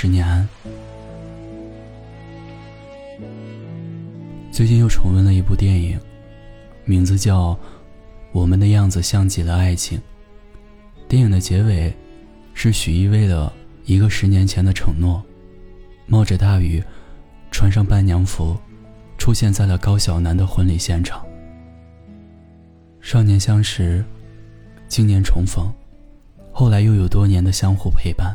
[0.00, 0.48] 是念安。
[4.52, 5.98] 最近又重温了一部电影，
[6.84, 7.52] 名字叫
[8.30, 9.98] 《我们的样子像极了爱情》。
[11.08, 11.92] 电影的结尾，
[12.54, 13.52] 是许巍为了
[13.86, 15.20] 一个十年前的承诺，
[16.06, 16.80] 冒着大雨，
[17.50, 18.56] 穿上伴娘服，
[19.18, 21.26] 出现在了高晓楠的婚礼现场。
[23.00, 24.04] 少年相识，
[24.86, 25.68] 今年重逢，
[26.52, 28.32] 后来又有多年的相互陪伴。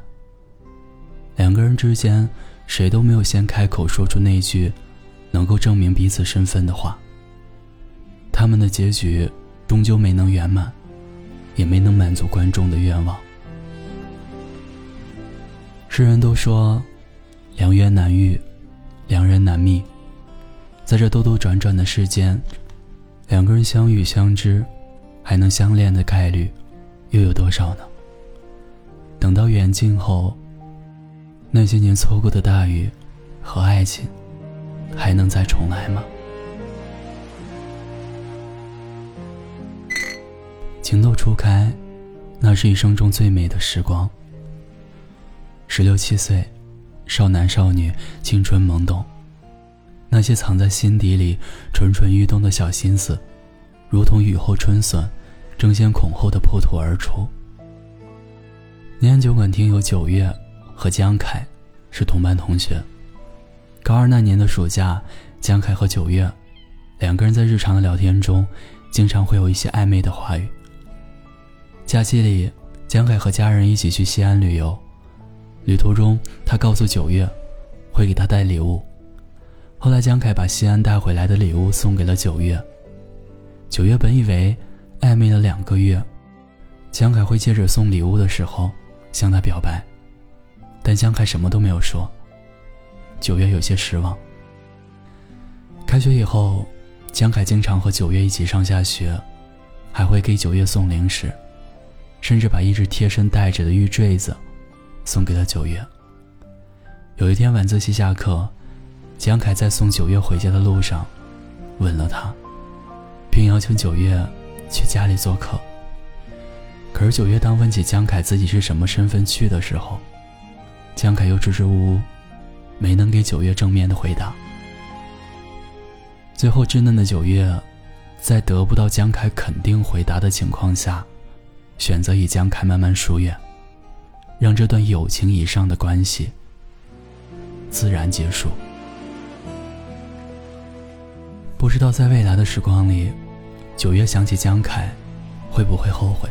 [1.36, 2.28] 两个人之间，
[2.68, 4.72] 谁都没有先开口说出那句。
[5.36, 6.96] 能够证明彼此身份的话，
[8.32, 9.28] 他们的结局
[9.68, 10.72] 终究没能圆满，
[11.56, 13.18] 也没能满足观众的愿望。
[15.90, 16.80] 世人都说，
[17.58, 18.40] 良缘难遇，
[19.08, 19.82] 良人难觅，
[20.86, 22.40] 在这兜兜转转的世间，
[23.28, 24.64] 两个人相遇相知，
[25.24, 26.48] 还能相恋的概率，
[27.10, 27.84] 又有多少呢？
[29.20, 30.38] 等到缘尽后，
[31.56, 32.90] 那些年错过的大雨
[33.42, 34.08] 和爱情。
[34.96, 36.04] 还能再重来吗？
[40.84, 41.72] 情窦初开，
[42.40, 44.08] 那是一生中最美的时光。
[45.68, 46.48] 十六七岁，
[47.08, 49.04] 少男少女，青春懵懂，
[50.10, 51.40] 那些藏在心底里
[51.74, 53.20] 蠢蠢欲动的小心思，
[53.90, 55.10] 如同雨后春笋，
[55.58, 57.28] 争先恐后的破土而出。
[59.00, 60.32] 年酒馆听友九月
[60.84, 61.42] 和江凯
[61.92, 62.76] 是同班同学。
[63.82, 65.02] 高二那年的暑假，
[65.40, 66.30] 江凯和九月
[67.00, 68.46] 两个人在日常的聊天中，
[68.92, 70.46] 经常会有一些暧昧的话语。
[71.86, 72.52] 假期里，
[72.86, 74.78] 江凯和家人一起去西安旅游，
[75.64, 77.26] 旅途中他告诉九月，
[77.94, 78.84] 会给他带礼物。
[79.78, 82.62] 后来，江凯把西安带回来的礼物送给了九月。
[83.70, 84.54] 九月本以为
[85.00, 86.04] 暧昧了两个月，
[86.92, 88.70] 江凯会借着送礼物的时候
[89.14, 89.82] 向他表白，
[90.84, 92.08] 但江凯什么都没有说。
[93.20, 94.16] 九月有些失望。
[95.88, 96.66] 开学以后，
[97.12, 99.18] 江凯经常和九月一起上下学，
[99.92, 101.32] 还会给九月送零食，
[102.20, 104.36] 甚至把一只贴身带着的玉坠子
[105.06, 105.82] 送给了九月。
[107.18, 108.50] 有一天晚自习下课，
[109.18, 111.06] 江凯在送九月回家的路上，
[111.78, 112.34] 吻了她，
[113.32, 114.22] 并邀请九月
[114.70, 115.58] 去家里做客。
[116.92, 120.00] 可是九月当问起江凯自己是什么身份去的时候，
[120.96, 122.02] 江凯又支支吾吾。
[122.80, 124.34] 没能给九月正面的回答。
[126.36, 127.48] 最后，稚嫩的九月，
[128.20, 131.06] 在得不到江凯肯定回答的情况下，
[131.78, 133.34] 选择与江凯慢慢疏远，
[134.38, 136.32] 让这段友情以上的关系
[137.70, 138.50] 自然结束。
[141.58, 143.14] 不知道在未来的时光里，
[143.78, 144.90] 九月想起江凯，
[145.50, 146.28] 会不会后悔？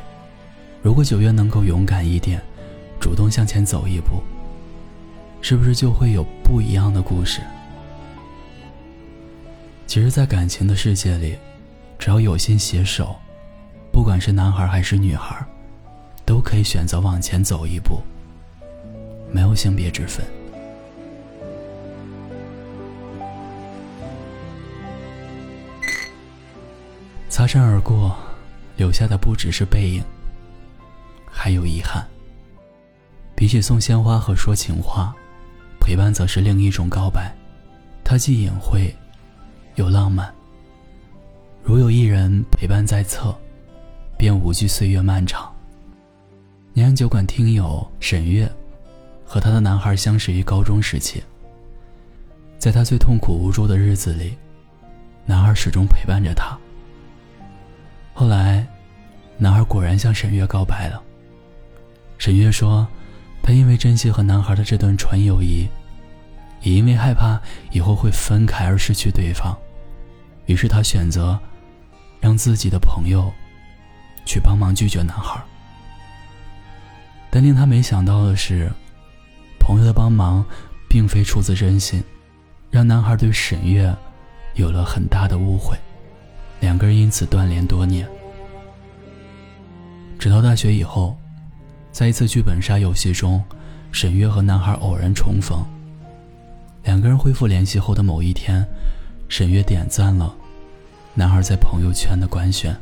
[0.83, 2.43] 如果九月能够勇敢一点，
[3.01, 4.23] 主动向前走一步。
[5.43, 7.41] 是不是就会有不一样的故事？
[9.89, 11.37] 其实，在感情的世界里，
[11.99, 13.17] 只要有心携手，
[13.93, 15.45] 不管是男孩还是女孩，
[16.25, 18.01] 都可以选择往前走一步，
[19.31, 20.25] 没有性别之分。
[27.29, 28.17] 擦身而过，
[28.77, 30.03] 留下的不只是背影，
[31.29, 32.07] 还有遗憾。
[33.35, 35.13] 比起送鲜花和说情话。
[35.83, 37.35] 陪伴则是另一种告白，
[38.05, 38.95] 它既隐晦，
[39.75, 40.33] 又浪漫。
[41.61, 43.37] 如有一人陪伴在侧，
[44.17, 45.53] 便无惧岁月漫长。
[46.73, 48.51] 年安酒馆听友沈月，
[49.27, 51.21] 和他的男孩相识于高中时期。
[52.59, 54.37] 在他最痛苦无助的日子里，
[55.27, 56.57] 男孩始终陪伴着他。
[58.15, 58.65] 后来，
[59.37, 61.03] 男孩果然向沈月告白了。
[62.19, 62.87] 沈月说。
[63.43, 65.69] 她因为珍惜和男孩的这段纯友谊，
[66.61, 67.41] 也因为害怕
[67.73, 69.59] 以后会分开而失去对方，
[70.47, 71.39] 于是她选择
[72.21, 73.33] 让自己的朋友
[74.25, 75.43] 去帮忙拒绝男孩。
[77.31, 78.71] 但令他没想到的是，
[79.59, 80.45] 朋友的帮忙
[80.89, 82.03] 并非出自真心，
[82.71, 83.93] 让男孩对沈月
[84.55, 85.77] 有了很大的误会，
[86.61, 88.09] 两个人因此断联多年。
[90.19, 91.19] 直到大学以后。
[91.93, 93.43] 在一次剧本杀游戏中，
[93.93, 95.63] 沈月和男孩偶然重逢。
[96.85, 98.67] 两个人恢复联系后的某一天，
[99.29, 100.35] 沈月点赞了
[101.15, 102.75] 男孩在朋友圈的官宣。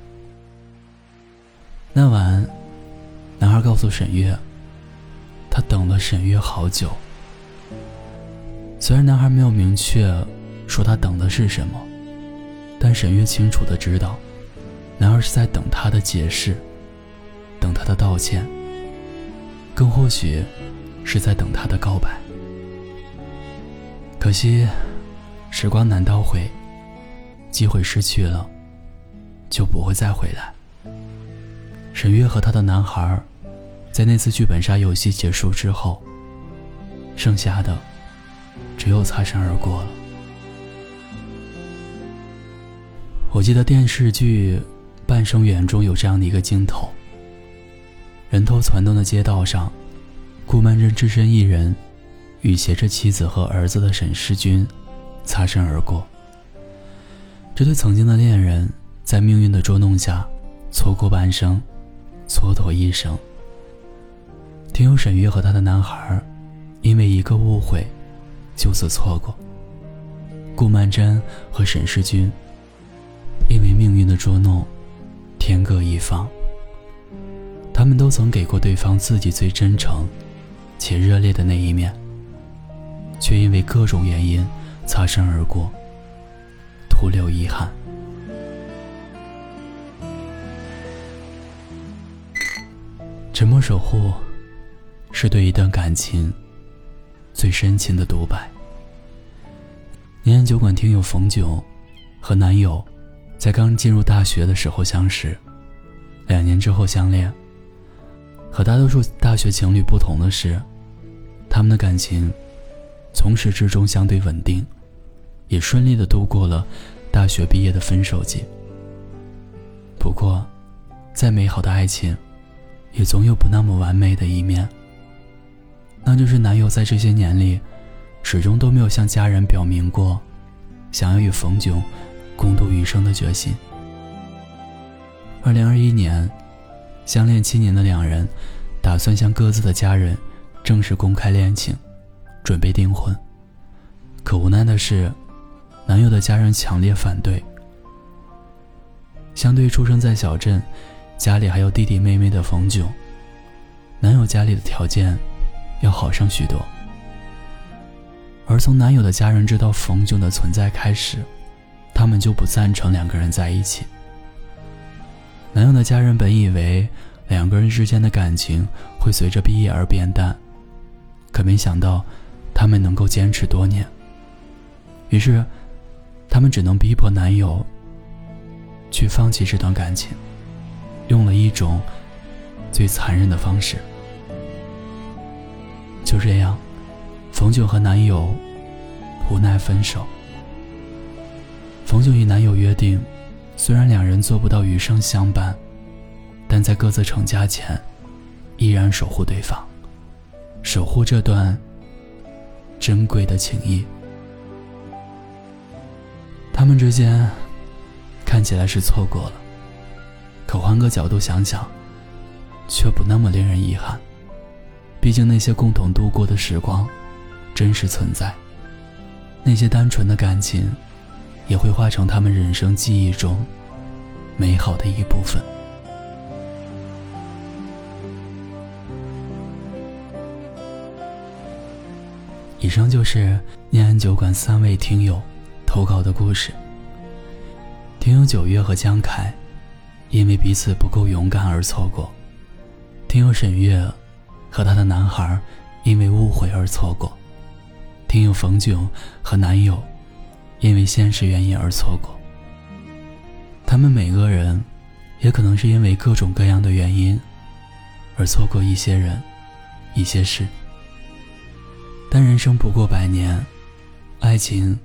[1.93, 2.49] 那晚，
[3.41, 4.33] 男孩告诉沈月，
[5.51, 6.91] 他等了沈月好久。
[8.79, 10.09] 虽然男孩没有明确
[10.69, 11.79] 说他等的是什么，
[12.79, 14.17] 但沈月清楚的知道，
[14.99, 16.57] 男孩是在等他的解释，
[17.59, 18.47] 等他的道歉。
[19.81, 20.45] 更或许，
[21.05, 22.11] 是在等他的告白。
[24.19, 24.69] 可惜，
[25.51, 26.47] 时光难倒回，
[27.51, 28.47] 机会失去了，
[29.49, 30.53] 就不会再回来。
[31.95, 33.19] 沈月和他的男孩，
[33.91, 36.03] 在那次剧本杀游戏结束之后，
[37.17, 37.75] 剩下的
[38.77, 39.89] 只有擦身而过了。
[43.33, 44.59] 我记得电视剧
[45.07, 46.91] 《半生缘》中有这样的一个镜头：
[48.31, 49.73] 人头攒动的街道上，
[50.47, 51.75] 顾曼桢只身一人，
[52.43, 54.65] 与携着妻子和儿子的沈世军
[55.25, 56.07] 擦身而过。
[57.57, 58.73] 这对曾经的恋人，
[59.03, 60.25] 在命运的捉弄下，
[60.71, 61.61] 错过半生，
[62.29, 63.19] 蹉跎一生。
[64.73, 66.23] 听有沈月和他的男孩，
[66.83, 67.85] 因为一个误会，
[68.55, 69.37] 就此错过。
[70.55, 72.31] 顾曼桢和沈世军。
[73.49, 74.65] 因为命运的捉弄，
[75.37, 76.29] 天各一方。
[77.81, 80.07] 他们都曾给过对方自己最真诚
[80.79, 81.91] 且热烈的那一面，
[83.19, 84.47] 却因为各种原因
[84.85, 85.73] 擦身而过，
[86.91, 87.73] 徒留遗憾。
[93.33, 94.13] 沉默守护，
[95.11, 96.31] 是对一段感情
[97.33, 98.47] 最深情的独白。
[100.23, 101.65] 年安酒馆听友冯九
[102.21, 102.85] 和男友。
[103.39, 105.35] 在刚进入大学的时候相识，
[106.27, 107.33] 两年之后相恋。
[108.51, 110.61] 和大多数大学情侣不同的是，
[111.49, 112.31] 他们的感情
[113.13, 114.65] 从始至终相对稳定，
[115.49, 116.67] 也顺利的度过了
[117.13, 118.45] 大学毕业的分手季。
[119.99, 120.45] 不过，
[121.15, 122.17] 再美好的爱情，
[122.93, 124.69] 也总有不那么完美的一面。
[126.03, 127.61] 那就是男友在这些年里，
[128.23, 130.21] 始终都没有向家人表明过，
[130.91, 131.83] 想要与冯炯。
[132.37, 133.55] 共度余生的决心。
[135.43, 136.27] 二零二一年，
[137.11, 138.25] 相恋七年的两人，
[138.81, 140.17] 打算向各自的家人
[140.63, 141.75] 正式公开恋情，
[142.45, 143.13] 准备订婚。
[144.23, 145.11] 可无奈的是，
[145.87, 147.43] 男友的家人强烈反对。
[149.35, 150.63] 相对出生在小镇，
[151.19, 152.89] 家里还有弟弟妹妹的冯炯，
[153.99, 155.19] 男友家里的条件
[155.83, 156.65] 要好上许多。
[158.47, 161.17] 而从男友的家人知道冯炯的存在开始，
[161.93, 163.85] 他们就不赞成两个人在一起。
[165.53, 166.89] 男友的家人本以为
[167.29, 168.67] 两个人之间的感情
[168.99, 170.37] 会随着毕业而变淡，
[171.33, 172.05] 可没想到
[172.55, 173.85] 他们能够坚持多年。
[175.09, 175.45] 于是，
[176.29, 177.67] 他们只能逼迫男友
[178.93, 180.11] 去放弃这段感情，
[181.09, 181.81] 用了一种
[182.71, 183.77] 最残忍的方式。
[186.05, 186.57] 就这样，
[187.33, 188.33] 冯九和男友
[189.29, 190.07] 无奈分手。
[191.85, 193.01] 冯九与男友约定，
[193.63, 195.55] 虽然两人做不到余生相伴，
[196.49, 197.79] 但在各自成家前，
[198.57, 199.63] 依然守护对方，
[200.63, 201.55] 守护这段
[202.79, 203.85] 珍贵的情谊。
[206.55, 207.29] 他们之间
[208.25, 209.33] 看起来是错过了，
[210.47, 211.69] 可换个角度想想，
[212.67, 214.01] 却不那么令人遗憾。
[215.03, 216.89] 毕竟那些共同度过的时光，
[217.55, 218.35] 真实存在，
[219.45, 220.67] 那些单纯的感情。
[221.51, 223.45] 也会化成他们人生记忆中
[224.37, 225.43] 美好的一部分。
[232.61, 233.37] 以上就是
[233.69, 235.21] 念安酒馆三位听友
[235.67, 236.53] 投稿的故事。
[237.99, 239.35] 听友九月和江凯
[240.11, 242.09] 因为彼此不够勇敢而错过；
[243.09, 243.85] 听友沈月
[244.51, 245.37] 和她的男孩
[245.83, 247.11] 因为误会而错过；
[248.07, 248.89] 听友冯炯
[249.21, 249.83] 和男友。
[250.61, 252.19] 因为现实原因而错过，
[253.67, 254.63] 他们每个人，
[255.21, 257.19] 也可能是因为各种各样的原因，
[258.17, 259.21] 而错过一些人，
[259.95, 260.47] 一些事。
[262.11, 263.45] 但人生不过百年，
[264.21, 264.79] 爱情，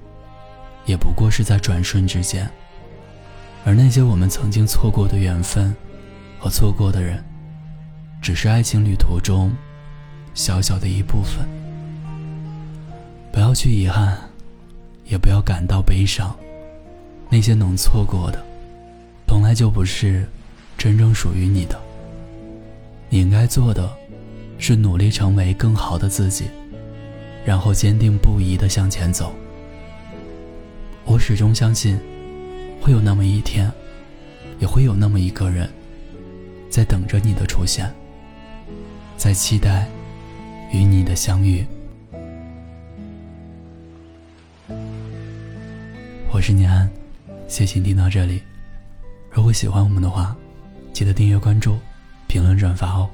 [0.86, 2.50] 也不过是在转瞬之间。
[3.66, 5.76] 而那些我们曾经错过的缘分，
[6.40, 7.22] 和错过的人，
[8.22, 9.52] 只是爱情旅途中，
[10.34, 11.46] 小小的一部分。
[13.34, 14.18] 不要去遗憾。
[15.06, 16.36] 也不要感到悲伤，
[17.30, 18.44] 那些能错过的，
[19.28, 20.28] 从来就不是
[20.78, 21.80] 真正属于你的。
[23.10, 23.90] 你应该做的，
[24.58, 26.46] 是努力成为更好的自己，
[27.46, 29.34] 然后坚定不移的向前走。
[31.06, 32.00] 我始终相信，
[32.82, 33.72] 会有那么一天，
[34.60, 35.70] 也会有那么一个人，
[36.70, 37.94] 在等着你的出现，
[39.16, 39.88] 在期待
[40.74, 41.64] 与你的相遇。
[46.46, 46.88] 是念安，
[47.48, 48.40] 谢谢听到这里。
[49.32, 50.36] 如果喜欢我们的话，
[50.94, 51.80] 记得订阅、关注、
[52.28, 53.10] 评论、转发哦。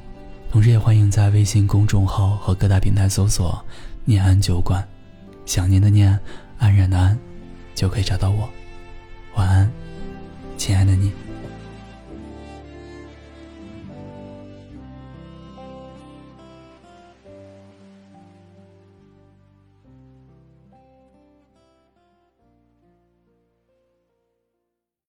[0.51, 3.65] 同时，也欢迎在微信公众号和各大平台搜索
[4.03, 4.85] “念安酒馆”，
[5.47, 6.19] 想念的念，
[6.57, 7.17] 安然的安，
[7.73, 8.50] 就可以找到我。
[9.35, 9.71] 晚安，
[10.57, 11.09] 亲爱的你。